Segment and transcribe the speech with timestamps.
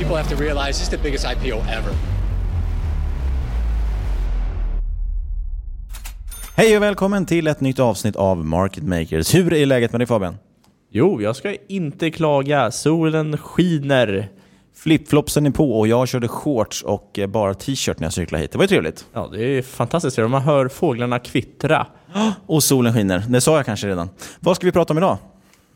[0.00, 1.92] People have to realize this is the biggest IPO ever.
[6.56, 9.34] Hej och välkommen till ett nytt avsnitt av Market Makers.
[9.34, 10.36] Hur är läget med dig Fabian?
[10.90, 12.70] Jo, jag ska inte klaga.
[12.70, 14.28] Solen skiner.
[14.76, 18.52] Flipflopsen är på och jag körde shorts och bara t-shirt när jag cyklade hit.
[18.52, 19.06] Det var ju trevligt.
[19.12, 20.18] Ja, det är fantastiskt.
[20.18, 21.86] Man hör fåglarna kvittra.
[22.46, 23.24] Och solen skiner.
[23.28, 24.10] Det sa jag kanske redan.
[24.40, 25.18] Vad ska vi prata om idag?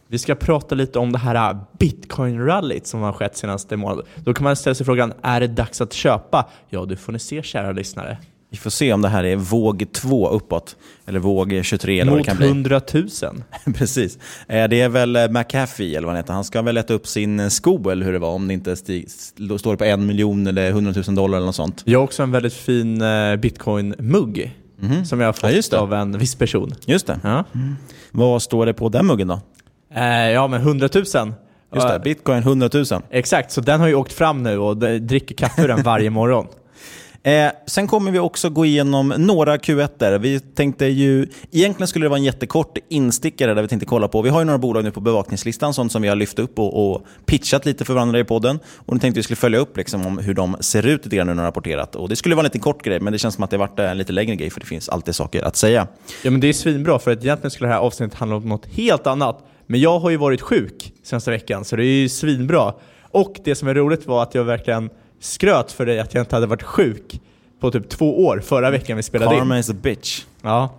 [0.09, 4.05] Vi ska prata lite om det här bitcoin-rallyt som har skett senaste månaden.
[4.17, 6.49] Då kan man ställa sig frågan, är det dags att köpa?
[6.69, 8.19] Ja, det får ni se kära lyssnare.
[8.55, 12.21] Vi får se om det här är våg 2 uppåt, eller våg 23 eller vad
[12.21, 12.47] det kan bli.
[12.47, 13.09] Mot 100 000.
[13.75, 14.19] Precis.
[14.49, 16.33] Eh, det är väl eh, McAfee, eller vad han heter.
[16.33, 18.77] Han ska väl äta upp sin eh, sko, eller hur det var, om det inte
[18.77, 21.83] står på en miljon eller 100 000 dollar eller något sånt.
[21.85, 23.03] Jag har också en väldigt fin
[23.39, 24.55] bitcoin-mugg.
[24.83, 25.05] Mm.
[25.05, 26.75] Som jag har fått ja, av en viss person.
[26.87, 27.21] Just det.
[27.23, 27.45] Ja.
[27.55, 27.77] Mm.
[28.11, 29.41] Vad står det på den muggen då?
[29.95, 31.05] Eh, ja, men 100 000.
[31.75, 32.85] Just det, bitcoin 100 000.
[33.11, 36.47] Exakt, så den har ju åkt fram nu och dricker kaffe ur den varje morgon.
[37.27, 40.19] Eh, sen kommer vi också gå igenom några Q1.
[40.19, 44.23] Vi tänkte ju, egentligen skulle det vara en jättekort instickare där vi tänkte kolla på.
[44.23, 46.91] Vi har ju några bolag nu på bevakningslistan, sånt som vi har lyft upp och,
[46.91, 48.59] och pitchat lite för varandra i podden.
[48.77, 51.27] Och nu tänkte vi skulle följa upp liksom om hur de ser ut lite grann
[51.27, 51.97] nu när de har rapporterat.
[51.97, 53.79] Och det skulle vara en liten kort grej, men det känns som att det varit
[53.79, 55.87] en lite längre grej för det finns alltid saker att säga.
[56.23, 58.67] Ja, men det är svinbra för att egentligen skulle det här avsnittet handla om något
[58.67, 59.45] helt annat.
[59.67, 62.75] Men jag har ju varit sjuk senaste veckan, så det är ju svinbra.
[63.03, 64.91] Och det som är roligt var att jag verkligen
[65.21, 67.21] skröt för dig att jag inte hade varit sjuk
[67.61, 69.41] på typ två år förra veckan vi spelade Karma in.
[69.41, 70.25] Karma is a bitch.
[70.43, 70.71] Ja,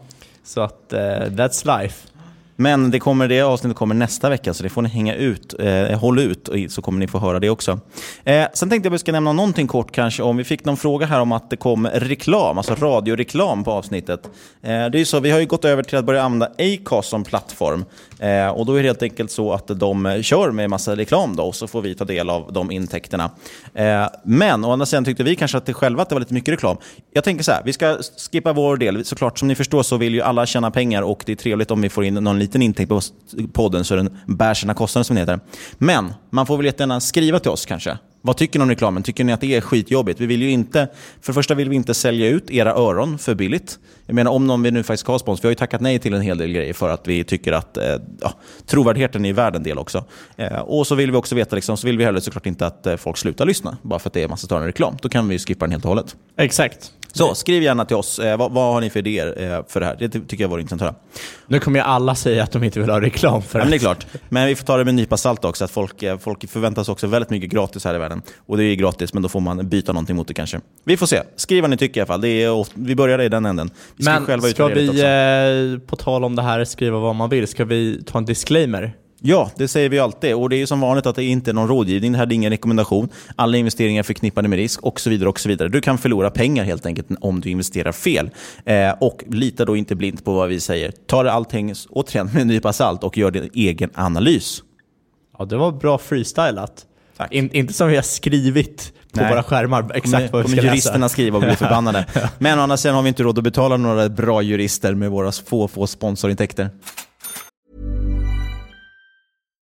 [0.43, 2.07] så att uh, that's life.
[2.55, 5.53] Men det, kommer, det avsnittet kommer nästa vecka, så det får ni hänga ut.
[5.59, 7.79] Eh, håll ut, så kommer ni få höra det också.
[8.23, 10.77] Eh, sen tänkte jag att vi ska nämna någonting kort kanske om, vi fick någon
[10.77, 14.25] fråga här om att det kom reklam, alltså radioreklam på avsnittet.
[14.61, 17.09] Eh, det är ju så, vi har ju gått över till att börja använda Acast
[17.09, 17.85] som plattform.
[18.19, 21.43] Eh, och då är det helt enkelt så att de kör med massa reklam då,
[21.43, 23.31] och så får vi ta del av de intäkterna.
[23.73, 26.33] Eh, men å andra sidan tyckte vi kanske att det själva att det var lite
[26.33, 26.77] mycket reklam.
[27.13, 27.97] Jag tänker så här, vi ska
[28.31, 29.05] skippa vår del.
[29.05, 31.81] Såklart, som ni förstår så vill ju alla tjäna pengar och det är trevligt om
[31.81, 33.01] vi får in någon liten intäkt på
[33.53, 35.39] podden så den bär sina kostnader som det heter.
[35.77, 37.97] Men man får väl jättegärna skriva till oss kanske.
[38.25, 39.03] Vad tycker ni om reklamen?
[39.03, 40.19] Tycker ni att det är skitjobbigt?
[40.19, 40.87] Vi vill ju inte,
[41.21, 43.79] för det första vill vi inte sälja ut era öron för billigt.
[44.05, 46.13] Jag menar om någon vill nu faktiskt ha spons, vi har ju tackat nej till
[46.13, 48.33] en hel del grejer för att vi tycker att eh, ja,
[48.65, 50.03] trovärdigheten är värd en del också.
[50.35, 52.87] Eh, och så vill vi också veta, liksom, så vill vi heller såklart inte att
[52.87, 54.97] eh, folk slutar lyssna bara för att det är massa störande reklam.
[55.01, 56.15] Då kan vi skippa den helt och hållet.
[56.37, 56.91] Exakt.
[57.17, 58.19] Så skriv gärna till oss.
[58.19, 59.95] Eh, vad, vad, har ni för idéer eh, för det här?
[59.99, 60.95] Det tycker jag vore intressant att höra.
[61.47, 63.65] Nu kommer ju alla säga att de inte vill ha reklam för det.
[63.65, 64.05] Men det är klart.
[64.29, 65.65] Men vi får ta det med en nypa salt också.
[65.65, 68.21] Att folk, eh, folk förväntas också väldigt mycket gratis här i världen.
[68.45, 70.59] Och det är gratis, men då får man byta någonting mot det kanske.
[70.83, 71.21] Vi får se.
[71.35, 72.21] Skriv vad ni tycker i alla fall.
[72.21, 73.69] Det är, vi börjar i den änden.
[73.95, 75.85] Vi ska men själva ska vi, också.
[75.87, 78.93] på tal om det här, skriva vad man vill, ska vi ta en disclaimer?
[79.27, 80.35] Ja, det säger vi alltid.
[80.35, 82.11] Och det är som vanligt att det inte är någon rådgivning.
[82.11, 83.09] Det här är ingen rekommendation.
[83.35, 85.29] Alla investeringar är förknippade med risk och så vidare.
[85.29, 85.69] och så vidare.
[85.69, 88.29] Du kan förlora pengar helt enkelt om du investerar fel.
[88.65, 90.91] Eh, och lita då inte blint på vad vi säger.
[91.07, 94.63] Ta allting återigen med en nypa salt och gör din egen analys.
[95.37, 96.85] Ja, det var bra freestylat.
[97.31, 99.29] In, inte som vi har skrivit på Nej.
[99.29, 101.13] våra skärmar exakt vad vi ska juristerna läsa.
[101.13, 102.05] skriva och bli förbannade.
[102.37, 105.31] Men å andra sidan har vi inte råd att betala några bra jurister med våra
[105.31, 106.69] få, få sponsorintäkter.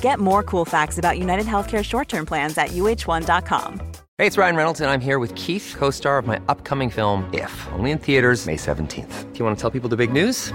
[0.00, 3.80] Get more cool facts about United Healthcare short term plans at uh1.com.
[4.18, 7.28] Hey, it's Ryan Reynolds, and I'm here with Keith, co star of my upcoming film,
[7.34, 9.32] If, only in theaters, May 17th.
[9.32, 10.54] Do you want to tell people the big news?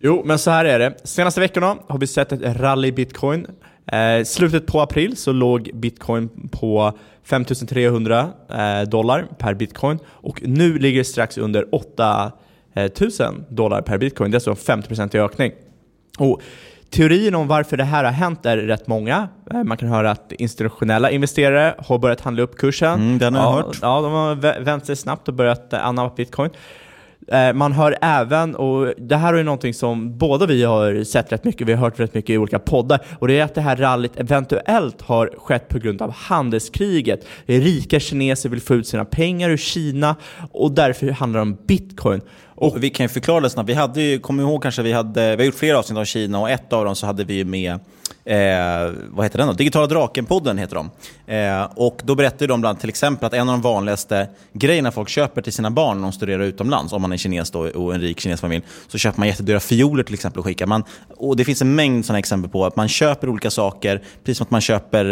[0.00, 0.94] Jo, men så här är det.
[1.04, 3.46] Senaste veckorna har vi sett ett rally i bitcoin.
[3.86, 6.92] Eh, slutet på april så låg bitcoin på
[7.24, 14.30] 5300 eh, dollar per bitcoin och nu ligger det strax under 8000 dollar per bitcoin.
[14.30, 15.52] Det är alltså en 50% ökning.
[16.18, 16.40] Och
[16.90, 19.28] Teorin om varför det här har hänt är rätt många.
[19.50, 23.00] Eh, man kan höra att institutionella investerare har börjat handla upp kursen.
[23.00, 23.78] Mm, den har jag ja, hört.
[23.82, 26.50] Ja, de har vänt sig snabbt och börjat anamma bitcoin.
[27.32, 31.32] Eh, man hör även, och det här är ju någonting som båda vi har sett
[31.32, 33.60] rätt mycket, vi har hört rätt mycket i olika poddar, och det är att det
[33.60, 37.26] här rallyt eventuellt har skett på grund av handelskriget.
[37.46, 40.16] Rika kineser vill få ut sina pengar ur Kina
[40.52, 42.20] och därför handlar det om bitcoin.
[42.60, 43.68] Och vi kan ju förklara det snabbt.
[43.68, 46.40] Vi hade ju, kom ihåg kanske, vi, hade, vi har gjort flera avsnitt om Kina
[46.40, 47.78] och ett av dem så hade vi med
[48.28, 49.52] Eh, vad heter den då?
[49.52, 50.90] Digitala Draken-podden heter de.
[51.34, 55.08] Eh, och då berättade de bland till exempel att en av de vanligaste grejerna folk
[55.08, 58.00] köper till sina barn när de studerar utomlands, om man är kines då, och en
[58.00, 60.66] rik kines familj, så köper man jättedyra fioler till exempel och skickar.
[60.66, 60.84] Man,
[61.16, 64.44] och det finns en mängd sådana exempel på att man köper olika saker, precis som
[64.44, 65.04] att man köper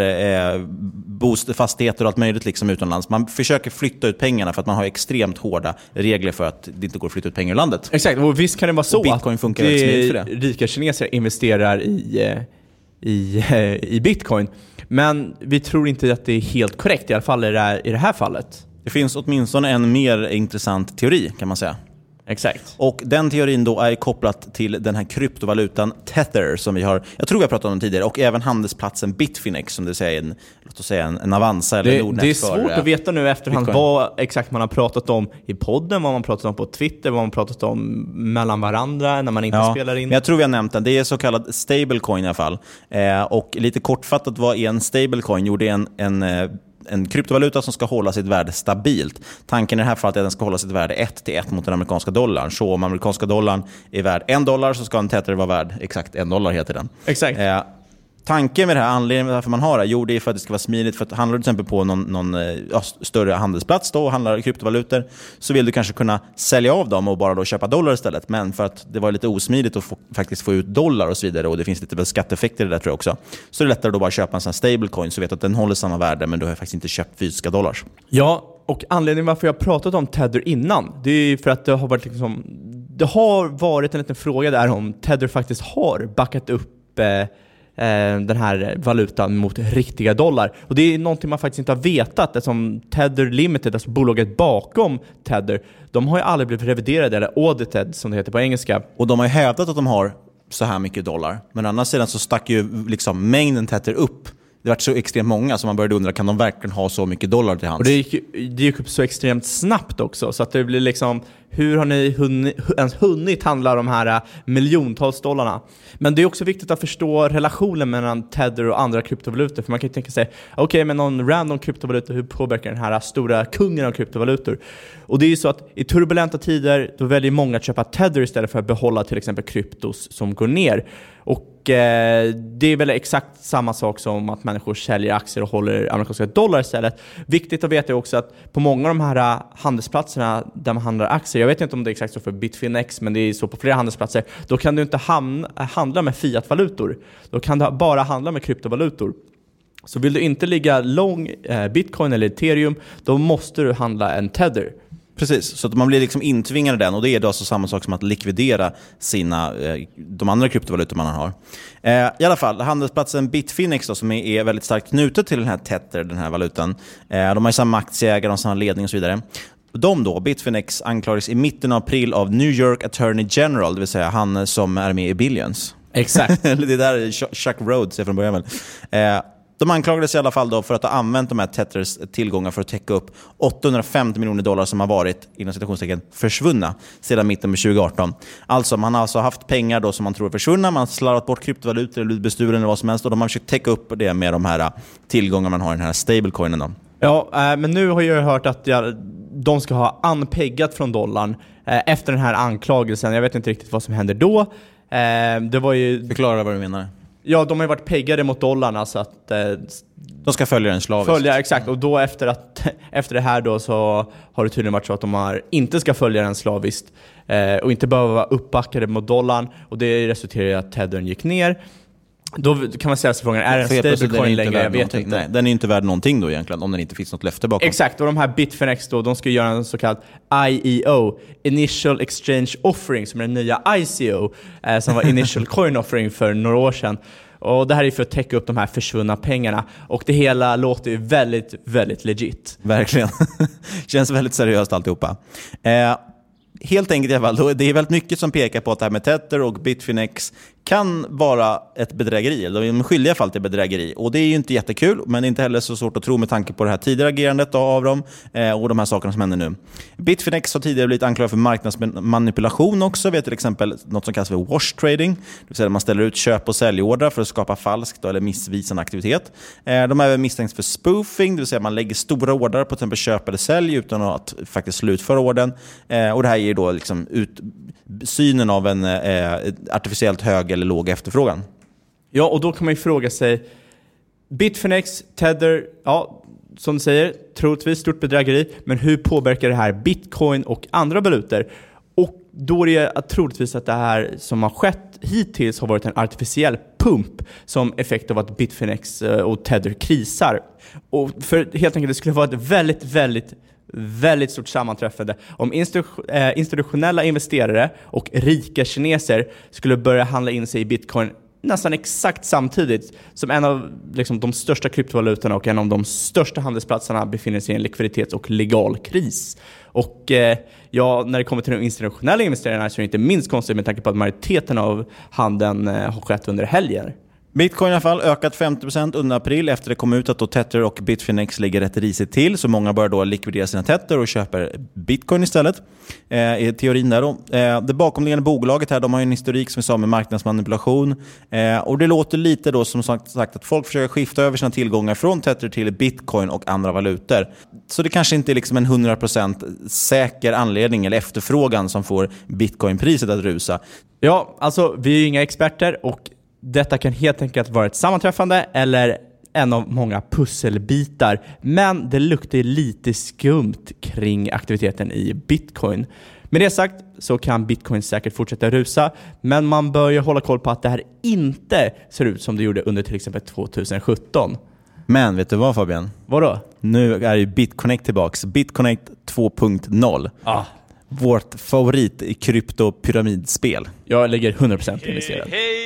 [0.55, 0.61] eh,
[1.07, 3.09] bost, fastigheter och allt möjligt liksom utomlands.
[3.09, 6.87] Man försöker flytta ut pengarna för att man har extremt hårda regler för att det
[6.87, 7.89] inte går att flytta ut pengar ur landet.
[7.93, 10.47] Exakt, och visst kan det vara så Och bitcoin att funkar väldigt smidigt för det.
[10.47, 12.43] rika kineser investerar i, eh,
[13.07, 14.49] i, eh, i bitcoin.
[14.89, 17.87] Men vi tror inte att det är helt korrekt, i alla fall i det här,
[17.87, 18.67] i det här fallet.
[18.85, 21.77] Det finns åtminstone en mer intressant teori kan man säga.
[22.29, 22.75] Exakt.
[22.77, 27.29] Och den teorin då är kopplat till den här kryptovalutan Tether som vi har, jag
[27.29, 30.35] tror vi har pratat om den tidigare, och även handelsplatsen Bitfinex som det säger en,
[30.63, 33.13] låt oss säga en, en Avanza eller Det, Nordnet det är svårt eh, att veta
[33.13, 33.85] nu efterhand Bitcoin.
[33.85, 37.23] vad exakt man har pratat om i podden, vad man pratat om på Twitter, vad
[37.23, 38.03] man pratat om
[38.33, 40.09] mellan varandra när man inte Ja, spelar in.
[40.09, 40.85] Men jag tror vi har nämnt den.
[40.85, 42.59] Det är så kallad stablecoin i alla fall.
[42.91, 45.47] Eh, och lite kortfattat vad är en stablecoin?
[45.47, 46.51] Jo, det är en, en, eh,
[46.89, 49.21] en kryptovaluta som ska hålla sitt värde stabilt.
[49.47, 51.51] Tanken i det här fallet är att den ska hålla sitt värde 1 till 1
[51.51, 52.51] mot den amerikanska dollarn.
[52.51, 56.15] Så om amerikanska dollarn är värd 1 dollar så ska en tether vara värd exakt
[56.15, 56.89] 1 dollar heter den.
[57.07, 57.39] Exakt.
[57.39, 57.63] Eh,
[58.27, 60.37] Tanken med det här, anledningen till varför man har det, jo det är för att
[60.37, 60.97] det ska vara smidigt.
[60.97, 62.41] För att handlar du till exempel på någon, någon eh,
[62.71, 65.05] ja, större handelsplats då och handlar kryptovalutor
[65.39, 68.29] så vill du kanske kunna sälja av dem och bara då köpa dollar istället.
[68.29, 71.27] Men för att det var lite osmidigt att få, faktiskt få ut dollar och så
[71.27, 73.17] vidare och det finns lite skatteeffekter i det där tror jag också.
[73.51, 75.41] Så det är lättare att bara köpa en sån här stablecoin så vet du att
[75.41, 77.85] den håller samma värde men du har faktiskt inte köpt fysiska dollars.
[78.09, 81.65] Ja, och anledningen varför jag har pratat om Tether innan, det är ju för att
[81.65, 82.43] det har varit liksom,
[82.89, 87.29] det har varit en liten fråga där om Tether faktiskt har backat upp eh,
[87.79, 90.53] Eh, den här valutan mot riktiga dollar.
[90.61, 94.99] Och det är någonting man faktiskt inte har vetat eftersom Tether Limited, alltså bolaget bakom
[95.25, 98.83] Tether, de har ju aldrig blivit reviderade, eller audited som det heter på engelska.
[98.97, 100.13] Och de har ju hävdat att de har
[100.51, 101.39] så här mycket dollar.
[101.53, 104.29] Men å andra sidan så stack ju liksom mängden Tether upp.
[104.67, 107.31] Det var så extremt många så man började undra, kan de verkligen ha så mycket
[107.31, 107.79] dollar till hands?
[107.79, 111.21] Och det gick, det gick upp så extremt snabbt också, så att det blir liksom,
[111.51, 115.61] hur har ni hunnit, ens hunnit handla de här äh, miljontals dollarna?
[115.95, 119.81] Men det är också viktigt att förstå relationen mellan Tether och andra kryptovalutor, för man
[119.81, 123.45] kan ju tänka sig, okej men någon random kryptovaluta, hur påverkar den här äh, stora
[123.45, 124.59] kungen av kryptovalutor?
[125.07, 128.21] Och det är ju så att i turbulenta tider, då väljer många att köpa Tether
[128.21, 130.85] istället för att behålla till exempel kryptos som går ner.
[131.19, 135.93] Och eh, det är väl exakt samma sak som att människor säljer aktier och håller
[135.93, 137.01] amerikanska dollar istället.
[137.27, 140.83] Viktigt att veta är också att på många av de här eh, handelsplatserna där man
[140.83, 143.33] handlar aktier, jag vet inte om det är exakt så för Bitfinex, men det är
[143.33, 146.99] så på flera handelsplatser, då kan du inte hamna, handla med fiatvalutor.
[147.31, 149.13] Då kan du bara handla med kryptovalutor.
[149.85, 154.29] Så vill du inte ligga lång eh, bitcoin eller ethereum, då måste du handla en
[154.29, 154.73] tether.
[155.17, 157.69] Precis, så att man blir liksom intvingad i den och det är då alltså samma
[157.69, 161.33] sak som att likvidera sina, eh, de andra kryptovalutor man har.
[161.83, 165.49] Eh, I alla fall, handelsplatsen Bitfinex då, som är, är väldigt starkt knutet till den
[165.49, 166.71] här Tether, den här valutan.
[167.11, 169.23] Eh, de har ju samma aktieägare och samma ledning och så vidare.
[169.73, 173.89] De då, Bitfinex, anklagades i mitten av april av New York Attorney General, det vill
[173.89, 175.75] säga han som är med i Billions.
[175.93, 176.43] Exakt.
[176.43, 178.45] det där Chuck Rhodes är från början.
[178.91, 179.21] Eh,
[179.59, 182.61] de anklagades i alla fall då för att ha använt de här Tethers tillgångar för
[182.61, 187.55] att täcka upp 850 miljoner dollar som har varit inom citationstecken försvunna sedan mitten av
[187.55, 188.15] 2018.
[188.47, 191.27] Alltså, man har alltså haft pengar då som man tror är försvunna, man har slarvat
[191.27, 194.15] bort kryptovalutor eller bestulen eller vad som helst och de har försökt täcka upp det
[194.15, 194.73] med de här
[195.09, 196.59] tillgångar man har i den här stablecoinen.
[196.59, 196.71] Då.
[197.01, 198.95] Ja, äh, men nu har jag hört att jag,
[199.33, 201.37] de ska ha anpeggat från dollarn
[201.67, 203.13] äh, efter den här anklagelsen.
[203.13, 204.41] Jag vet inte riktigt vad som händer då.
[204.41, 206.09] Äh, det var ju...
[206.09, 206.87] Förklara vad du menar.
[207.29, 209.31] Ja, de har ju varit peggade mot dollarn, alltså att...
[209.31, 209.39] Eh,
[210.25, 211.13] de ska följa den slaviskt.
[211.13, 211.69] Följa, exakt.
[211.69, 215.01] Och då efter, att, efter det här då så har det tydligen varit så att
[215.01, 216.93] de har, inte ska följa den slaviskt
[217.27, 219.49] eh, och inte behöva vara uppbackade mot dollarn.
[219.69, 221.61] Och det resulterar i att tethern gick ner.
[222.35, 224.63] Då kan man ställa sig frågan, är en stablecoin längre?
[224.63, 225.11] Jag vet inte.
[225.11, 227.69] Nej, den är inte värd någonting då egentligen, om det inte finns något löfte bakom.
[227.69, 230.03] Exakt, och de här Bitfinex då, de ska göra en så kallad
[230.49, 236.11] IEO, Initial Exchange Offering, som är den nya ICO, eh, som var Initial Coin Offering
[236.11, 236.99] för några år sedan.
[237.39, 239.65] Och Det här är för att täcka upp de här försvunna pengarna.
[239.89, 242.59] Och det hela låter ju väldigt, väldigt legit.
[242.63, 243.09] Verkligen.
[243.87, 245.17] Känns väldigt seriöst alltihopa.
[245.63, 245.97] Eh,
[246.61, 248.91] helt enkelt i alla fall, det är väldigt mycket som pekar på att det här
[248.91, 250.33] med Tether och Bitfinex
[250.67, 253.95] kan vara ett bedrägeri, eller de är skyldiga fall till bedrägeri.
[253.97, 256.53] Och det är ju inte jättekul, men inte heller så svårt att tro med tanke
[256.53, 259.55] på det här tidigare agerandet av dem eh, och de här sakerna som händer nu.
[259.97, 263.11] Bitfinex har tidigare blivit anklagad för marknadsmanipulation också.
[263.11, 265.81] Vi har till exempel något som kallas för wash trading, det vill säga att man
[265.81, 269.33] ställer ut köp och säljordrar för att skapa falskt eller missvisande aktivitet.
[269.65, 272.65] Eh, de är även misstänkts för spoofing, det vill säga att man lägger stora ordrar
[272.65, 275.53] på till exempel köp eller sälj utan att faktiskt slutföra ordern.
[275.89, 277.41] Eh, och det här ger då liksom ut
[278.05, 278.85] synen av en
[279.71, 281.43] artificiellt hög eller låg efterfrågan.
[282.11, 283.45] Ja, och då kan man ju fråga sig,
[284.29, 286.23] Bitfinex, Tether, ja,
[286.57, 291.47] som du säger, troligtvis stort bedrägeri, men hur påverkar det här bitcoin och andra valutor?
[291.95, 295.93] Och då är det troligtvis att det här som har skett hittills har varit en
[295.97, 300.41] artificiell pump som effekt av att Bitfinex eh, och Tether krisar.
[300.91, 303.35] Och för helt enkelt, det skulle vara ett väldigt, väldigt
[303.73, 310.61] väldigt stort sammanträffande om eh, institutionella investerare och rika kineser skulle börja handla in sig
[310.61, 311.11] i bitcoin
[311.47, 316.41] nästan exakt samtidigt som en av liksom, de största kryptovalutorna och en av de största
[316.41, 319.37] handelsplatserna befinner sig i en likviditets och legal kris.
[319.63, 320.39] Och eh,
[320.71, 323.65] ja, när det kommer till de institutionella investerarna så är det inte minst konstigt med
[323.65, 326.95] tanke på att majoriteten av handeln eh, har skett under helger.
[327.37, 330.63] Bitcoin i alla fall ökat 50% under april efter det kom ut att då Tether
[330.63, 332.39] och Bitfinex ligger rätt risigt till.
[332.39, 335.63] Så många börjar då likvidera sina Tether och köper Bitcoin istället.
[336.09, 337.37] Eh, I teorin där då.
[337.37, 340.95] Eh, det bakomliggande bolaget här, de har en historik som vi sa med marknadsmanipulation.
[341.31, 344.95] Eh, och det låter lite då som sagt att folk försöker skifta över sina tillgångar
[344.95, 347.27] från Tether till Bitcoin och andra valutor.
[347.71, 353.11] Så det kanske inte är liksom en 100% säker anledning eller efterfrågan som får Bitcoinpriset
[353.11, 353.61] att rusa.
[354.01, 358.47] Ja, alltså vi är ju inga experter och detta kan helt enkelt vara ett sammanträffande
[358.53, 358.99] eller
[359.33, 365.87] en av många pusselbitar, men det luktar lite skumt kring aktiviteten i bitcoin.
[366.25, 368.91] Med det sagt så kan bitcoin säkert fortsätta rusa,
[369.21, 372.43] men man bör ju hålla koll på att det här inte ser ut som det
[372.43, 374.37] gjorde under till exempel 2017.
[374.87, 375.91] Men vet du vad Fabian?
[376.07, 376.39] Vadå?
[376.61, 378.25] Nu är ju BitConnect tillbaks.
[378.25, 380.11] BitConnect 2.0.
[380.25, 380.45] Ah.
[380.89, 383.69] Vårt favorit i kryptopyramidspel.
[383.85, 385.29] Jag lägger 100% investerad.
[385.29, 385.66] Hey, hey.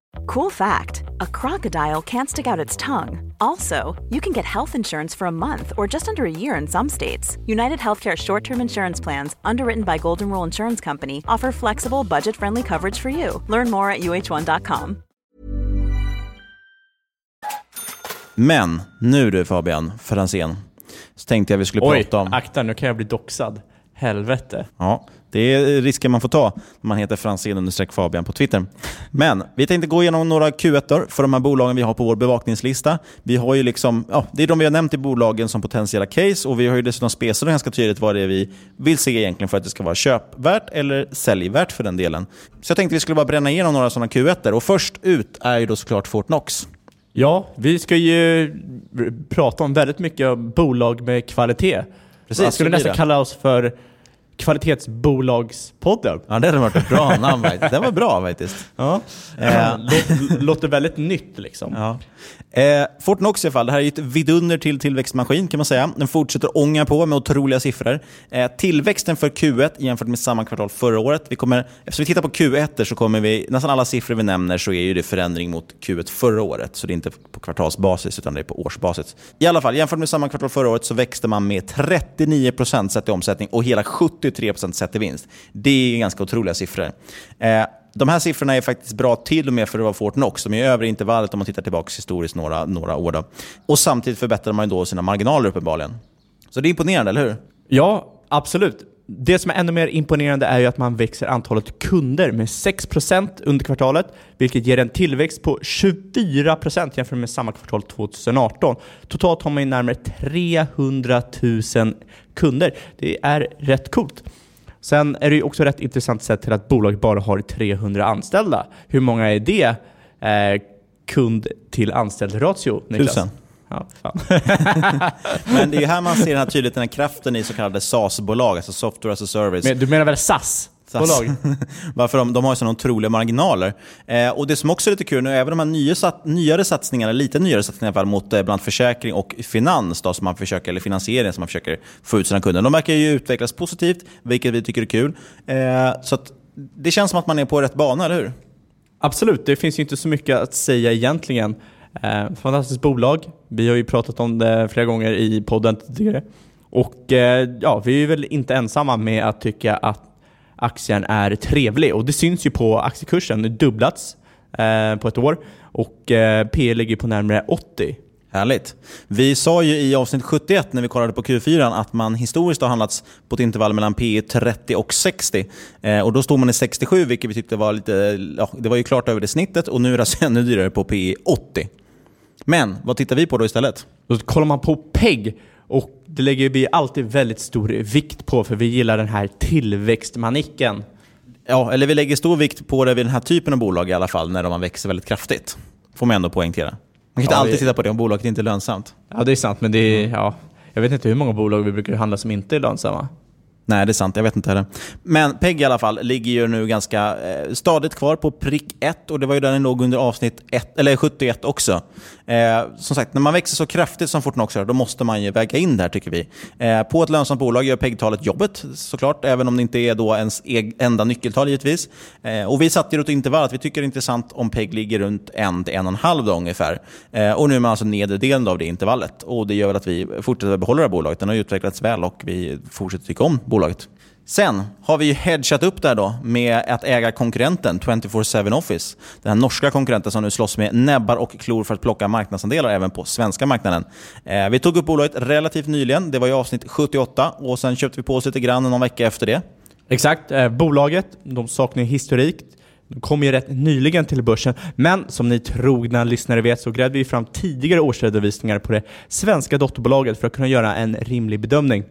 [0.27, 3.33] Cool fact a crocodile can't stick out its tongue.
[3.39, 6.67] Also, you can get health insurance for a month or just under a year in
[6.67, 7.37] some states.
[7.45, 12.35] United Healthcare short term insurance plans, underwritten by Golden Rule Insurance Company, offer flexible, budget
[12.35, 13.41] friendly coverage for you.
[13.47, 14.95] Learn more at uh1.com.
[18.35, 20.55] Men nu du Fabian Franzén,
[21.15, 22.33] så tänkte jag vi skulle Oj, prata om...
[22.33, 23.61] akta nu kan jag bli doxad.
[23.93, 24.65] Helvete.
[24.77, 28.65] Ja, det är risken man får ta när man heter Franzén Fabian på Twitter.
[29.11, 32.15] Men vi tänkte gå igenom några Q1 för de här bolagen vi har på vår
[32.15, 32.99] bevakningslista.
[33.23, 36.05] Vi har ju liksom, ja, det är de vi har nämnt i bolagen som potentiella
[36.05, 39.11] case och vi har ju dessutom spesat ganska tydligt vad det är vi vill se
[39.11, 42.25] egentligen för att det ska vara köpvärt eller säljvärt för den delen.
[42.61, 45.59] Så jag tänkte vi skulle bara bränna igenom några sådana Q1 och först ut är
[45.59, 46.67] ju då såklart Fortnox.
[47.13, 48.53] Ja, vi ska ju
[49.29, 51.83] prata om väldigt mycket bolag med kvalitet.
[52.27, 53.75] Precis, Man skulle nästan kalla oss för
[54.41, 56.19] kvalitetsbolagspodden.
[56.27, 57.41] Ja, det hade varit ett bra namn.
[57.71, 58.55] Det var bra faktiskt.
[58.75, 59.01] Ja.
[59.37, 59.49] Eh.
[59.77, 61.73] Lå- Låter väldigt nytt liksom.
[61.73, 61.99] Ja.
[62.53, 65.65] Eh, Fortnox i alla fall, det här är ju ett vidunder till tillväxtmaskin kan man
[65.65, 65.89] säga.
[65.95, 67.99] Den fortsätter ånga på med otroliga siffror.
[68.31, 71.23] Eh, tillväxten för Q1 jämfört med samma kvartal förra året.
[71.29, 74.57] Vi kommer, eftersom vi tittar på Q1 så kommer vi, nästan alla siffror vi nämner
[74.57, 76.75] så är ju det förändring mot Q1 förra året.
[76.75, 79.15] Så det är inte på kvartalsbasis utan det är på årsbasis.
[79.39, 83.09] I alla fall, jämfört med samma kvartal förra året så växte man med 39% sett
[83.09, 85.27] i omsättning och hela 73% sett i vinst.
[85.51, 86.91] Det är ganska otroliga siffror.
[87.39, 90.43] Eh, de här siffrorna är faktiskt bra till och med för att vara Fortnox.
[90.43, 93.11] De är över intervallet om man tittar tillbaka historiskt några, några år.
[93.11, 93.23] Då.
[93.65, 95.93] Och samtidigt förbättrar man ju då sina marginaler uppenbarligen.
[96.49, 97.35] Så det är imponerande, eller hur?
[97.67, 98.87] Ja, absolut.
[99.07, 103.29] Det som är ännu mer imponerande är ju att man växer antalet kunder med 6%
[103.43, 104.05] under kvartalet,
[104.37, 108.75] vilket ger en tillväxt på 24% jämfört med samma kvartal 2018.
[109.07, 111.21] Totalt har man ju närmare 300
[111.75, 111.93] 000
[112.33, 112.75] kunder.
[112.97, 114.23] Det är rätt coolt.
[114.81, 118.67] Sen är det ju också rätt intressant sett till att bolaget bara har 300 anställda.
[118.87, 119.63] Hur många är det
[120.21, 120.61] eh,
[121.05, 123.07] kund till anställd ratio, Niklas?
[123.07, 123.29] Tusen.
[123.69, 124.19] Ja, fan.
[125.45, 127.53] Men det är ju här man ser den här tydligt den här kraften i så
[127.53, 129.65] kallade SaaS-bolag, alltså Software as a Service.
[129.65, 130.69] Men du menar väl SAS?
[130.99, 131.35] Bolag.
[131.95, 133.73] Varför de, de har ju sådana otroliga marginaler.
[134.05, 136.63] Eh, och Det som också är lite kul nu, även de här nya, sat, nyare
[136.65, 140.35] satsningarna, lite nyare satsningar fall, mot eh, bland annat försäkring och finans, då, som man
[140.35, 142.61] försöker, eller finansiering som man försöker få ut sina kunder.
[142.61, 145.15] De verkar ju utvecklas positivt, vilket vi tycker är kul.
[145.47, 148.31] Eh, så att, det känns som att man är på rätt bana, eller hur?
[148.99, 151.55] Absolut, det finns ju inte så mycket att säga egentligen.
[152.03, 153.25] Eh, fantastiskt bolag.
[153.47, 156.23] Vi har ju pratat om det flera gånger i podden tidigare.
[156.69, 160.01] Och eh, ja, vi är väl inte ensamma med att tycka att
[160.61, 161.95] aktien är trevlig.
[161.95, 163.43] Och det syns ju på aktiekursen.
[163.43, 164.17] Har dubblats
[164.57, 167.95] eh, på ett år och eh, P ligger på närmare 80.
[168.33, 168.75] Härligt.
[169.07, 172.69] Vi sa ju i avsnitt 71 när vi kollade på Q4 att man historiskt har
[172.69, 175.45] handlats på ett intervall mellan P 30 och 60.
[175.81, 178.77] Eh, och Då stod man i 67, vilket vi tyckte var lite, ja, det var
[178.77, 179.67] ju klart över det snittet.
[179.67, 181.69] Och nu är det alltså ännu dyrare på P 80.
[182.45, 183.87] Men vad tittar vi på då istället?
[184.07, 185.37] Då kollar man på PEG
[185.71, 190.83] och det lägger vi alltid väldigt stor vikt på för vi gillar den här tillväxtmanicken.
[191.47, 193.93] Ja, eller vi lägger stor vikt på det vid den här typen av bolag i
[193.93, 195.57] alla fall, när de växer väldigt kraftigt.
[195.95, 196.69] Får man ändå poängtera.
[196.69, 196.77] Man
[197.15, 198.95] kan inte Ja, alltid vi- titta på det om bolaget inte är lönsamt.
[199.13, 200.35] Ja, det är sant, men det är, ja,
[200.73, 203.07] jag vet inte hur många bolag vi brukar handla som inte är lönsamma.
[203.65, 204.15] Nej, det är sant.
[204.15, 204.65] Jag vet inte heller.
[205.03, 209.11] Men PEG i alla fall ligger ju nu ganska eh, stadigt kvar på prick 1
[209.11, 211.81] och det var ju där den låg under avsnitt 1, eller 71 också.
[212.25, 215.31] Eh, som sagt, när man växer så kraftigt som Fortnox gör, då måste man ju
[215.31, 216.27] väga in det här tycker vi.
[216.59, 220.15] Eh, på ett lönsamt bolag gör PEG-talet jobbet såklart, även om det inte är då
[220.15, 221.89] ens e enda nyckeltal givetvis.
[222.23, 224.73] Eh, och vi satte ju ett intervall att vi tycker det är intressant om PEG
[224.73, 226.81] ligger runt 1-1,5 då ungefär.
[227.11, 229.23] Eh, och nu är man alltså nedre delen av det intervallet.
[229.23, 231.19] Och det gör väl att vi fortsätter behålla det här bolaget.
[231.19, 233.87] Den har utvecklats väl och vi fortsätter tycka om bolaget.
[234.25, 238.97] Sen har vi ju hedgat upp där då med att äga konkurrenten 24-7 Office.
[239.21, 242.69] Den här norska konkurrenten som nu slåss med näbbar och klor för att plocka marknadsandelar
[242.69, 243.85] även på svenska marknaden.
[244.25, 247.99] Eh, vi tog upp bolaget relativt nyligen, det var i avsnitt 78 och sen köpte
[247.99, 249.41] vi på oss lite grann någon vecka efter det.
[249.89, 250.31] Exakt.
[250.31, 252.35] Eh, bolaget, de saknar historik.
[252.87, 256.97] De kom ju rätt nyligen till börsen, men som ni trogna lyssnare vet så grävde
[256.97, 261.83] vi fram tidigare årsredovisningar på det svenska dotterbolaget för att kunna göra en rimlig bedömning.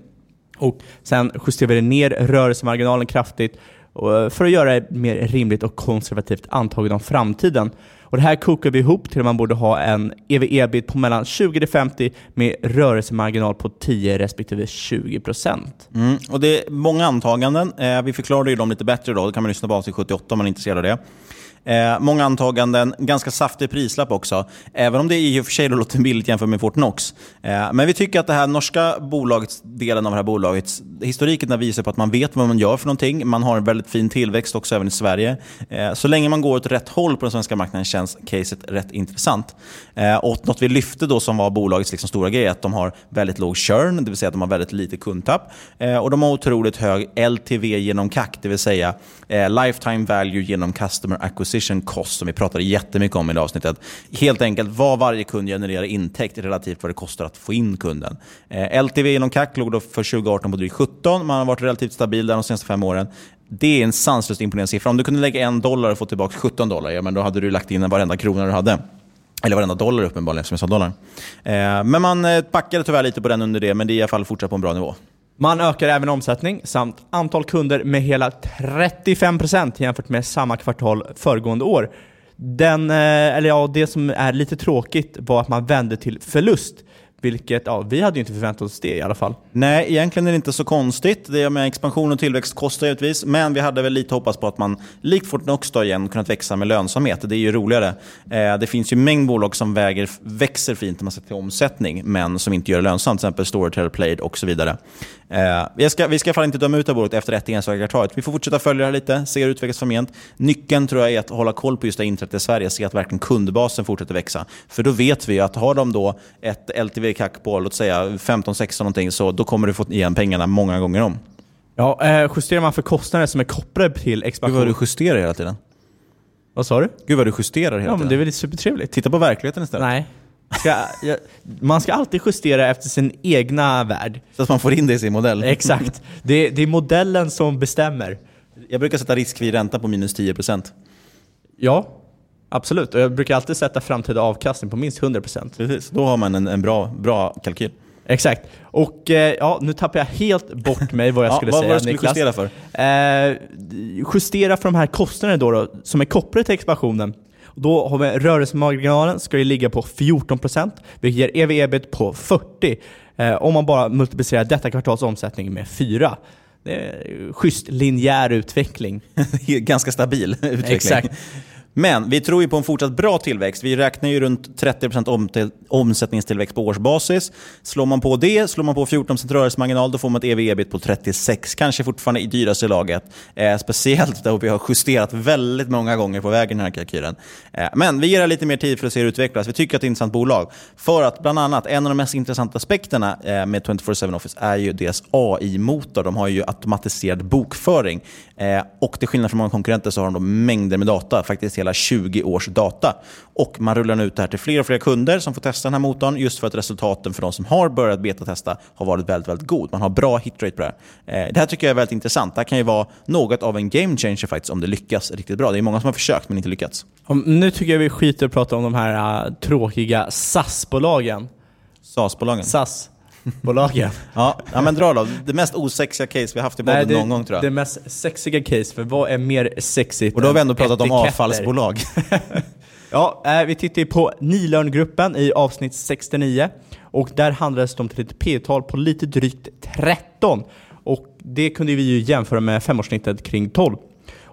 [0.60, 3.56] Och Sen justerade vi ner rörelsemarginalen kraftigt
[3.96, 7.70] eh, för att göra det mer rimligt och konservativt antagande om framtiden.
[8.02, 11.24] Och Det här kokar vi ihop till att man borde ha en EV-EBIT på mellan
[11.24, 15.88] 20-50 med rörelsemarginal på 10 respektive 20 procent.
[15.94, 17.72] Mm, och det är många antaganden.
[17.78, 19.26] Eh, vi förklarade ju dem lite bättre då.
[19.26, 20.98] Det kan man lyssna på avsnitt 78 om man är intresserad av det.
[21.64, 24.44] Eh, många antaganden, ganska saftig prislapp också.
[24.74, 27.14] Även om det i och för sig låter billigt jämfört med Fortnox.
[27.42, 31.58] Eh, men vi tycker att det här norska bolagets, delen av det här bolagets, historiken
[31.58, 33.26] visar på att man vet vad man gör för någonting.
[33.26, 35.36] Man har en väldigt fin tillväxt också även i Sverige.
[35.68, 38.92] Eh, så länge man går åt rätt håll på den svenska marknaden känns caset rätt
[38.92, 39.56] intressant.
[39.94, 42.72] Eh, och något vi lyfte då som var bolagets liksom stora grej är att de
[42.72, 45.52] har väldigt låg churn, det vill säga att de har väldigt lite kundtapp.
[45.78, 48.94] Eh, och de har otroligt hög LTV genom CAC, det vill säga
[49.28, 51.49] eh, lifetime value genom customer acquisition
[51.84, 53.76] cost, som vi pratade jättemycket om i det avsnittet.
[54.12, 58.16] Helt enkelt vad varje kund genererar intäkt relativt vad det kostar att få in kunden.
[58.48, 61.92] Eh, LTV genom CAC låg då för 2018 på drygt 17, man har varit relativt
[61.92, 63.06] stabil där de senaste fem åren.
[63.48, 64.90] Det är en sanslöst imponerande siffra.
[64.90, 67.40] Om du kunde lägga en dollar och få tillbaka 17 dollar, ja, men då hade
[67.40, 68.78] du lagt in varenda krona du hade.
[69.42, 70.92] Eller varenda dollar uppenbarligen, som jag sa dollar.
[71.44, 74.02] Eh, men man eh, backade tyvärr lite på den under det, men det är i
[74.02, 74.94] alla fall fortsatt på en bra nivå.
[75.42, 81.64] Man ökar även omsättning samt antal kunder med hela 35% jämfört med samma kvartal föregående
[81.64, 81.90] år.
[82.36, 86.74] Den, eh, eller ja, det som är lite tråkigt var att man vände till förlust.
[87.22, 89.34] Vilket, ja, vi hade ju inte förväntat oss det i alla fall.
[89.52, 91.24] Nej, egentligen är det inte så konstigt.
[91.28, 93.24] Det med expansion och tillväxt kostar givetvis.
[93.24, 96.56] Men vi hade väl lite hoppats på att man, likt Fortnox då igen, kunnat växa
[96.56, 97.20] med lönsamhet.
[97.22, 97.94] Det är ju roligare.
[98.30, 101.36] Eh, det finns ju en mängd bolag som väger, växer fint när man sätter till
[101.36, 103.20] omsättning, men som inte gör det lönsamt.
[103.20, 104.76] Till exempel Storytel, Played och så vidare.
[105.30, 107.32] Eh, vi, ska, vi ska i alla fall inte döma ut det här bolaget efter
[107.32, 108.08] ett enstaka kvartal.
[108.14, 110.12] Vi får fortsätta följa det här lite, se hur det utvecklas framgent.
[110.36, 112.94] Nyckeln tror jag är att hålla koll på just det inträdet i Sverige, se att
[112.94, 114.46] verkligen kundbasen fortsätter växa.
[114.68, 119.12] För då vet vi att har de då ett LTV-CAC på låt säga 15-16 någonting,
[119.12, 121.18] så då kommer du få igen pengarna många gånger om.
[121.76, 124.58] Ja, eh, justerar man för kostnader som är kopplade till Gud expansion...
[124.58, 125.54] vad du justerar hela tiden.
[126.54, 126.88] Vad sa du?
[127.06, 128.08] Gud vad du justerar hela Ja, men tiden.
[128.08, 128.92] det är väl supertrevligt.
[128.92, 129.86] Titta på verkligheten istället.
[129.86, 130.06] Nej.
[130.58, 131.16] Ska, jag,
[131.60, 134.20] man ska alltid justera efter sin egna värld.
[134.36, 135.42] Så att man får in det i sin modell.
[135.44, 136.02] Exakt.
[136.22, 138.18] Det, det är modellen som bestämmer.
[138.68, 140.72] Jag brukar sätta riskfri ränta på minus 10%.
[141.56, 141.88] Ja,
[142.48, 142.94] absolut.
[142.94, 145.56] Och jag brukar alltid sätta framtida avkastning på minst 100%.
[145.56, 147.70] Precis, då har man en, en bra, bra kalkyl.
[148.06, 148.48] Exakt.
[148.62, 151.74] Och eh, ja, nu tappar jag helt bort mig vad jag Ja, skulle vad säga
[151.74, 152.50] var det du skulle justera för?
[152.72, 153.36] Eh,
[154.14, 157.14] justera för de här kostnaderna då, då som är kopplade till expansionen.
[157.54, 162.76] Då har vi rörelsemarginalen ska ju ligga på 14%, vilket ger ev-ebit på 40.
[163.16, 166.16] Eh, om man bara multiplicerar detta kvartals omsättning med 4.
[166.62, 169.00] Det är schysst linjär utveckling.
[169.46, 170.76] Ganska stabil utveckling.
[170.76, 171.08] Exakt.
[171.80, 173.64] Men vi tror ju på en fortsatt bra tillväxt.
[173.64, 177.32] Vi räknar ju runt 30% om omsättningstillväxt på årsbasis.
[177.62, 180.78] Slår man på det, slår man på 14% rörelsemarginal, då får man ett ev-ebit på
[180.78, 181.54] 36.
[181.54, 183.04] Kanske fortfarande i dyraste laget.
[183.34, 187.16] Eh, speciellt då vi har justerat väldigt många gånger på vägen i den här kalkylen.
[187.52, 189.48] Eh, men vi ger det lite mer tid för att se hur det utvecklas.
[189.48, 190.50] Vi tycker att det är ett intressant bolag.
[190.76, 194.56] För att bland annat, en av de mest intressanta aspekterna eh, med 24-7 Office är
[194.56, 196.02] ju deras AI-motor.
[196.02, 198.00] De har ju automatiserad bokföring.
[198.40, 201.72] Eh, och till skillnad från många konkurrenter så har de mängder med data, faktiskt hela
[201.72, 202.96] 20 års data.
[203.34, 205.66] Och man rullar nu ut det här till fler och fler kunder som får testa
[205.66, 209.08] den här motorn just för att resultaten för de som har börjat betatesta har varit
[209.08, 209.68] väldigt, väldigt god.
[209.72, 210.72] Man har bra hitrate på det
[211.06, 211.26] här.
[211.26, 212.34] Eh, det här tycker jag är väldigt intressant.
[212.34, 215.38] Det här kan ju vara något av en game changer faktiskt om det lyckas riktigt
[215.38, 215.52] bra.
[215.52, 216.86] Det är många som har försökt men inte lyckats.
[217.04, 221.28] Om, nu tycker jag vi skiter och pratar om de här uh, tråkiga SAS-bolagen.
[221.82, 222.44] SAS-bolagen?
[223.24, 223.90] SAS-bolagen.
[224.14, 225.06] ja, ja, men dra då.
[225.24, 227.44] Det mest osexiga case vi haft i podden någon gång tror jag.
[227.44, 230.54] Det mest sexiga case, för vad är mer sexigt Och då har vi än ändå
[230.54, 231.78] pratat om avfallsbolag.
[232.92, 236.48] Ja, eh, vi tittar ju på Nilörngruppen i avsnitt 69
[236.80, 240.42] och där handlades det om till ett P-tal på lite drygt 13.
[240.84, 243.76] Och det kunde vi ju jämföra med femårssnittet kring 12.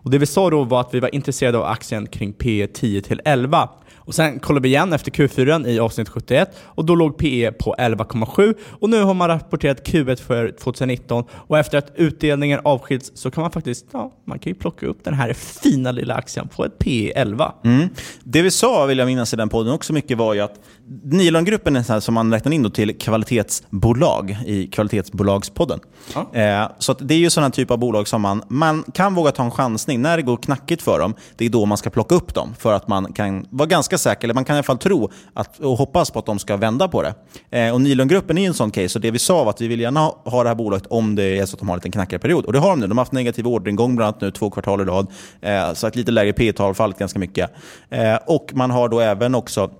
[0.08, 3.02] Och det vi sa då var att vi var intresserade av aktien kring P 10
[3.02, 3.70] till 11.
[4.08, 7.76] Och sen kollade vi igen efter Q4 i avsnitt 71 och då låg PE på
[7.80, 13.32] 11,7 och nu har man rapporterat Q1 för 2019 och efter att utdelningen avskiljs så
[13.32, 16.65] kan man faktiskt, ja, man kan ju plocka upp den här fina lilla aktien på
[16.65, 17.54] ett PE 11.
[17.63, 17.89] Mm.
[18.24, 20.60] Det vi sa, vill jag minnas i den podden också mycket, var ju att
[21.04, 25.80] Nilongruppen är här som man räknar in då till kvalitetsbolag i kvalitetsbolagspodden.
[26.13, 26.41] Ja.
[26.41, 29.43] Eh, så det är ju sådana typ av bolag som man, man kan våga ta
[29.43, 29.97] en chansning.
[29.98, 32.56] När det går knackigt för dem, det är då man ska plocka upp dem.
[32.60, 35.60] För att man kan vara ganska säker, eller man kan i alla fall tro att,
[35.60, 37.14] och hoppas på att de ska vända på det.
[37.50, 38.98] Eh, och Nylundgruppen är en sån case.
[38.98, 41.16] Och det vi sa var att vi vill gärna ha, ha det här bolaget om
[41.16, 42.46] det är så att de har en liten knackigare period.
[42.46, 42.88] Och det har de nu.
[42.88, 45.08] De har haft negativ orderingång bland annat nu två kvartal i rad.
[45.42, 47.52] Eh, så ett lite lägre P tal fallit ganska mycket.
[47.90, 49.72] Eh, och man har då även också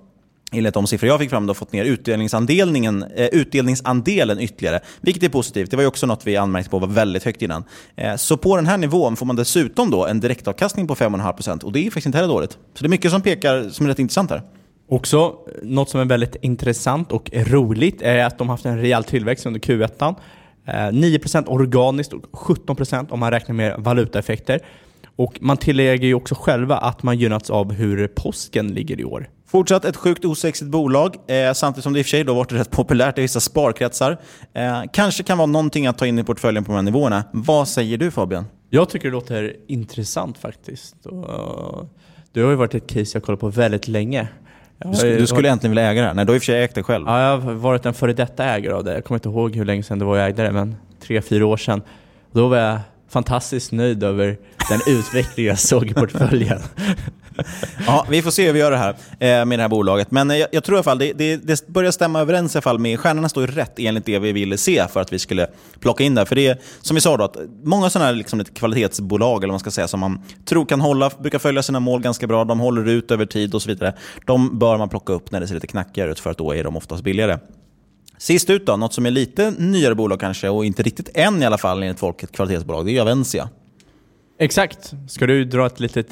[0.52, 4.80] enligt de siffror jag fick fram, då, fått ner utdelningsandelen, eh, utdelningsandelen ytterligare.
[5.00, 5.70] Vilket är positivt.
[5.70, 7.64] Det var ju också något vi anmärkte på var väldigt högt innan.
[7.96, 11.72] Eh, så på den här nivån får man dessutom då en direktavkastning på 5,5% och
[11.72, 12.52] det är faktiskt inte heller dåligt.
[12.52, 14.42] Så det är mycket som pekar som är rätt intressant här.
[14.88, 18.78] Också eh, något som är väldigt intressant och roligt är att de har haft en
[18.78, 20.14] rejäl tillväxt under Q1.
[20.66, 24.60] Eh, 9% organiskt och 17% om man räknar med valutaeffekter.
[25.16, 29.28] Och man tillägger ju också själva att man gynnats av hur påsken ligger i år.
[29.50, 32.52] Fortsatt ett sjukt osexigt bolag, eh, samtidigt som det i och för sig då varit
[32.52, 34.18] rätt populärt i vissa sparkretsar.
[34.52, 37.24] Eh, kanske kan vara någonting att ta in i portföljen på de här nivåerna.
[37.32, 38.44] Vad säger du Fabian?
[38.70, 41.06] Jag tycker det låter intressant faktiskt.
[41.06, 41.88] Och
[42.32, 44.28] det har ju varit ett case jag kollat på väldigt länge.
[44.78, 46.14] Jag Du, du skulle äntligen vilja äga det här?
[46.14, 47.04] Nej, du har i och för sig ägt det själv.
[47.06, 48.94] Ja, jag har varit en före detta ägare av det.
[48.94, 51.46] Jag kommer inte ihåg hur länge sedan det var jag ägde det, men tre, fyra
[51.46, 51.82] år sedan.
[52.32, 54.38] Då var jag fantastiskt nöjd över
[54.70, 56.60] den utveckling jag såg i portföljen.
[57.86, 60.10] Ja, vi får se hur vi gör det här eh, med det här bolaget.
[60.10, 62.58] Men eh, jag, jag tror i alla fall det, det, det börjar stämma överens i
[62.58, 65.46] alla fall med stjärnorna står rätt enligt det vi ville se för att vi skulle
[65.80, 66.26] plocka in det.
[66.26, 69.48] För det är, som vi sa då, att många sådana här liksom lite kvalitetsbolag eller
[69.48, 72.44] vad man ska säga som man tror kan hålla, brukar följa sina mål ganska bra,
[72.44, 73.94] de håller ut över tid och så vidare.
[74.26, 76.64] De bör man plocka upp när det ser lite knackigare ut för att då är
[76.64, 77.38] de oftast billigare.
[78.18, 81.46] Sist ut då, något som är lite nyare bolag kanske och inte riktigt än i
[81.46, 83.48] alla fall enligt folk ett kvalitetsbolag, det är Avensia.
[84.38, 84.94] Exakt.
[85.08, 86.06] Ska du dra ett litet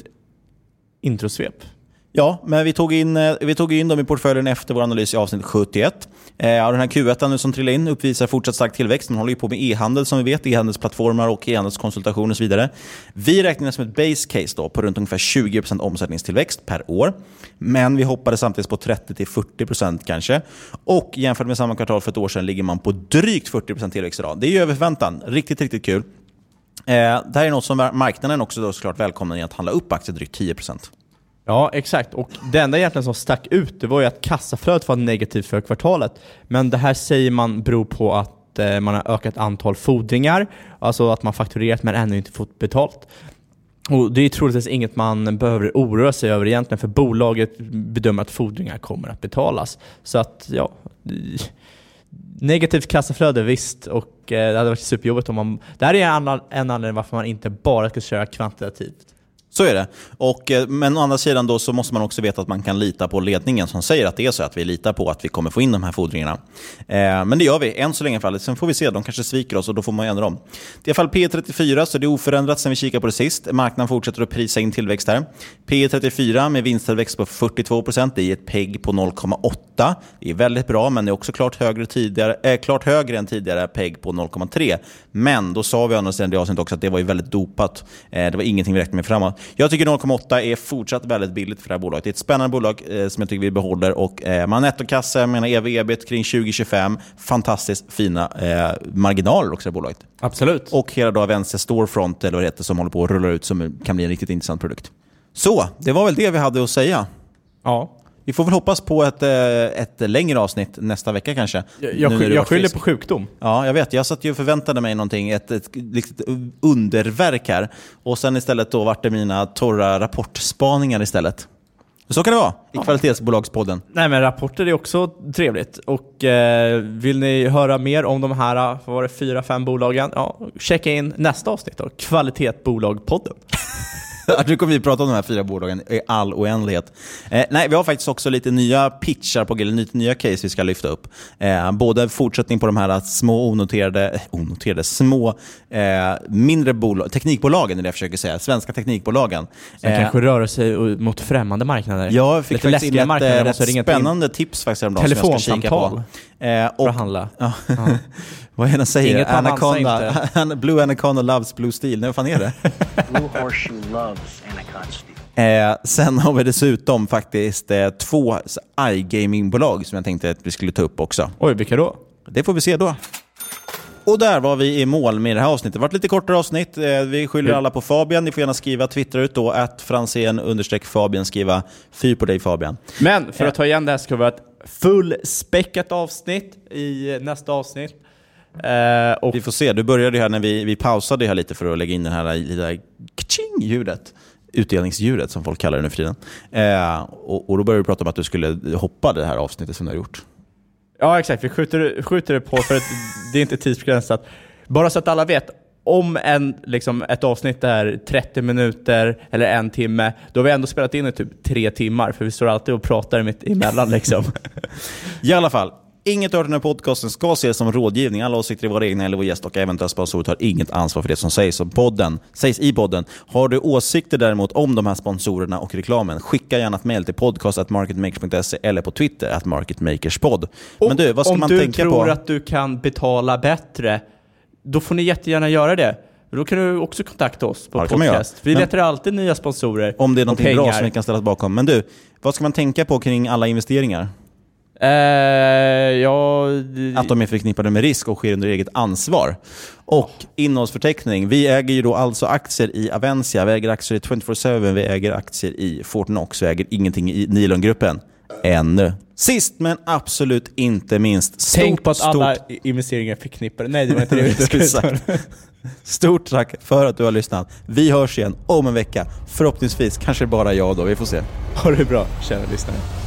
[1.07, 1.63] introsvep?
[2.11, 5.13] Ja, men vi tog, in, eh, vi tog in dem i portföljen efter vår analys
[5.13, 6.07] i avsnitt 71.
[6.37, 9.09] Eh, den här Q1 nu som trillade in uppvisar fortsatt stark tillväxt.
[9.09, 12.69] Man håller ju på med e-handel som vi vet, e-handelsplattformar och e-handelskonsultationer och så vidare.
[13.13, 17.13] Vi räknade som ett base case då på runt ungefär 20% omsättningstillväxt per år.
[17.57, 20.41] Men vi hoppade samtidigt på 30-40% kanske.
[20.83, 24.19] Och jämfört med samma kvartal för ett år sedan ligger man på drygt 40% tillväxt
[24.19, 24.39] idag.
[24.39, 25.23] Det är ju över förväntan.
[25.25, 26.03] Riktigt, riktigt kul.
[26.85, 26.93] Eh,
[27.25, 30.15] det här är något som marknaden också då såklart välkomnar i att handla upp aktier
[30.15, 30.91] drygt 10%.
[31.47, 32.13] Ja, exakt.
[32.13, 35.61] Och det enda egentligen som stack ut, det var ju att kassaflödet var negativt för
[35.61, 36.11] kvartalet.
[36.43, 40.47] Men det här säger man beror på att eh, man har ökat antal fordringar,
[40.79, 43.07] alltså att man fakturerat men ännu inte fått betalt.
[43.89, 48.31] Och Det är troligtvis inget man behöver oroa sig över egentligen, för bolaget bedömer att
[48.31, 49.79] fordringar kommer att betalas.
[50.03, 50.71] Så att, ja...
[52.39, 53.87] Negativt kassaflöde, visst.
[53.87, 55.59] Och eh, det hade varit superjobbigt om man...
[55.77, 59.13] Det här är en, en anledning varför man inte bara ska köra kvantitativt.
[59.57, 59.87] Så är det.
[60.17, 62.79] Och, eh, men å andra sidan då så måste man också veta att man kan
[62.79, 65.29] lita på ledningen som säger att det är så, att vi litar på att vi
[65.29, 66.37] kommer få in de här fordringarna.
[66.87, 68.41] Eh, men det gör vi, än så länge i fallet.
[68.41, 70.37] Sen får vi se, de kanske sviker oss och då får man ändra dem.
[70.83, 73.13] Det är i alla fall P34, så det är oförändrat sen vi kikade på det
[73.13, 73.51] sist.
[73.51, 75.25] Marknaden fortsätter att prisa in tillväxt här.
[75.67, 79.95] P34 med vinsttillväxt på 42%, det är ett PEG på 0,8.
[80.19, 83.25] Det är väldigt bra, men det är också klart högre, tidigare, eh, klart högre än
[83.25, 84.77] tidigare PEG på 0,3.
[85.11, 87.05] Men då sa vi å andra sidan i det avsnittet också att det var ju
[87.05, 87.83] väldigt dopat.
[88.11, 89.39] Eh, det var ingenting vi räknade med framåt.
[89.55, 92.03] Jag tycker 0,8 är fortsatt väldigt billigt för det här bolaget.
[92.03, 93.97] Det är ett spännande bolag eh, som jag tycker vi behåller.
[93.97, 96.99] Och, eh, man har nettokassa, jag menar ev ebit kring 2025.
[97.17, 99.99] Fantastiskt fina eh, marginaler också i bolaget.
[100.19, 100.69] Absolut.
[100.71, 103.45] Och hela då Avensia Storefront, eller vad det heter, som håller på att rulla ut
[103.45, 104.91] som kan bli en riktigt intressant produkt.
[105.33, 107.05] Så, det var väl det vi hade att säga.
[107.63, 107.96] Ja.
[108.27, 111.63] Vi får väl hoppas på ett, eh, ett längre avsnitt nästa vecka kanske.
[111.79, 113.27] Jag, jag, jag skyller på sjukdom.
[113.39, 113.93] Ja, jag vet.
[113.93, 116.21] Jag satt ju och förväntade mig någonting, ett, ett, litet
[116.61, 117.69] underverk här.
[118.03, 121.47] Och sen istället då vart det mina torra rapportspaningar istället.
[122.09, 123.81] Så kan det vara i Kvalitetsbolagspodden.
[123.87, 125.77] Nej men rapporter är också trevligt.
[125.77, 130.11] Och eh, vill ni höra mer om de här, vad var det, fyra, fem bolagen?
[130.15, 133.33] Ja, checka in nästa avsnitt då, Kvalitetbolagpodden.
[134.47, 136.93] nu kommer vi prata om de här fyra bolagen i all oändlighet.
[137.29, 140.49] Eh, nej, vi har faktiskt också lite nya pitchar på eller lite nya case vi
[140.49, 141.07] ska lyfta upp.
[141.39, 145.29] Eh, både fortsättning på de här små onoterade, eh, onoterade små
[145.69, 145.83] eh,
[146.29, 149.47] mindre bolag, teknikbolagen är det jag försöker säga, svenska teknikbolagen.
[149.81, 152.09] Sen Eh, kanske röra sig mot främmande marknader.
[152.11, 155.41] Ja, jag fick Lite faktiskt in ett eh, rätt spännande tips faktiskt häromdagen som jag
[155.41, 155.75] ska kika på.
[155.79, 156.01] Telefonsamtal.
[156.39, 157.29] Eh, och, För att handla.
[157.37, 157.53] Ja.
[158.57, 159.15] vad är det den säger?
[159.15, 161.99] Inget Anaconda, ansar Blue Anaconda loves Blue Steel.
[161.99, 162.53] Nej, vad fan är det?
[163.11, 165.69] Blue Horseshoe loves Anaconda Steel.
[165.69, 168.37] Eh, sen har vi dessutom faktiskt eh, två
[168.79, 171.31] iGaming-bolag som jag tänkte att vi skulle ta upp också.
[171.39, 171.95] Oj, vilka då?
[172.29, 172.95] Det får vi se då.
[174.03, 175.73] Och där var vi i mål med det här avsnittet.
[175.73, 176.77] Det var ett lite kortare avsnitt.
[176.77, 178.25] Eh, Vi skyller alla på Fabian.
[178.25, 182.39] Ni får gärna skriva, twittra ut då, att Franzén understreck Fabian, skriva fy på dig
[182.39, 182.77] Fabian.
[183.01, 187.51] Men för att ta igen det här ska vi ha ett fullspäckat avsnitt i nästa
[187.51, 187.91] avsnitt.
[188.63, 189.73] Eh, Vi får se.
[189.73, 192.09] Du började ju här när vi, vi pausade här lite för att lägga in det
[192.09, 192.81] här lilla
[193.15, 194.13] kaching-ljudet.
[194.53, 196.15] Utdelningsljudet som folk kallar det nu för tiden.
[196.51, 199.75] Eh, och, och då började du prata om att du skulle hoppa det här avsnittet
[199.75, 200.21] som du har gjort.
[200.99, 201.43] Ja, exakt.
[201.43, 202.83] Vi skjuter, skjuter det på för att
[203.33, 204.25] det är inte tidsbegränsat.
[204.67, 205.49] Bara så att alla vet,
[205.83, 210.67] om en, liksom, ett avsnitt är 30 minuter eller en timme, då har vi ändå
[210.67, 213.89] spelat in i typ tre timmar, för vi står alltid och pratar mitt emellan.
[213.89, 214.23] Liksom.
[215.21, 215.71] I alla fall,
[216.07, 218.21] inget av den här podcasten ska ses som rådgivning.
[218.21, 221.09] Alla åsikter är våra egna eller vår gäst och eventuella sponsorer tar inget ansvar för
[221.09, 223.05] det som sägs, om podden, sägs i podden.
[223.27, 227.13] Har du åsikter däremot om de här sponsorerna och reklamen, skicka gärna ett mejl till
[227.13, 230.47] podcast.marketmakers.se eller på Twitter, att marketmakerspod.
[230.79, 232.11] Men du, vad ska om man du tänka tror på?
[232.11, 234.01] att du kan betala bättre,
[234.63, 235.95] då får ni jättegärna göra det.
[236.31, 238.35] Då kan du också kontakta oss på Ja, podcast.
[238.41, 241.23] Vi letar alltid nya sponsorer Om det är någonting bra som vi kan ställa oss
[241.23, 241.53] bakom.
[241.53, 241.83] Men du,
[242.21, 244.07] vad ska man tänka på kring alla investeringar?
[244.81, 244.89] Eh,
[246.01, 246.47] ja,
[246.95, 249.35] Att de är förknippade med risk och sker under eget ansvar.
[249.85, 251.27] Och innehållsförteckning.
[251.27, 255.11] Vi äger ju då alltså aktier i Avencia, vi äger aktier i 24-7, vi äger
[255.11, 257.99] aktier i Fortnox, vi äger ingenting i Nilongruppen.
[258.43, 258.93] Ännu.
[259.15, 261.41] Sist men absolut inte minst.
[261.41, 263.69] Stort, Tänk på att alla stort, investeringar är förknippade.
[263.69, 264.97] Nej, det var inte det jag skulle säga.
[265.83, 267.51] Stort tack för att du har lyssnat.
[267.65, 269.05] Vi hörs igen om en vecka.
[269.27, 271.21] Förhoppningsvis kanske bara jag då, vi får se.
[271.55, 273.06] Ha det bra, kära lyssnare.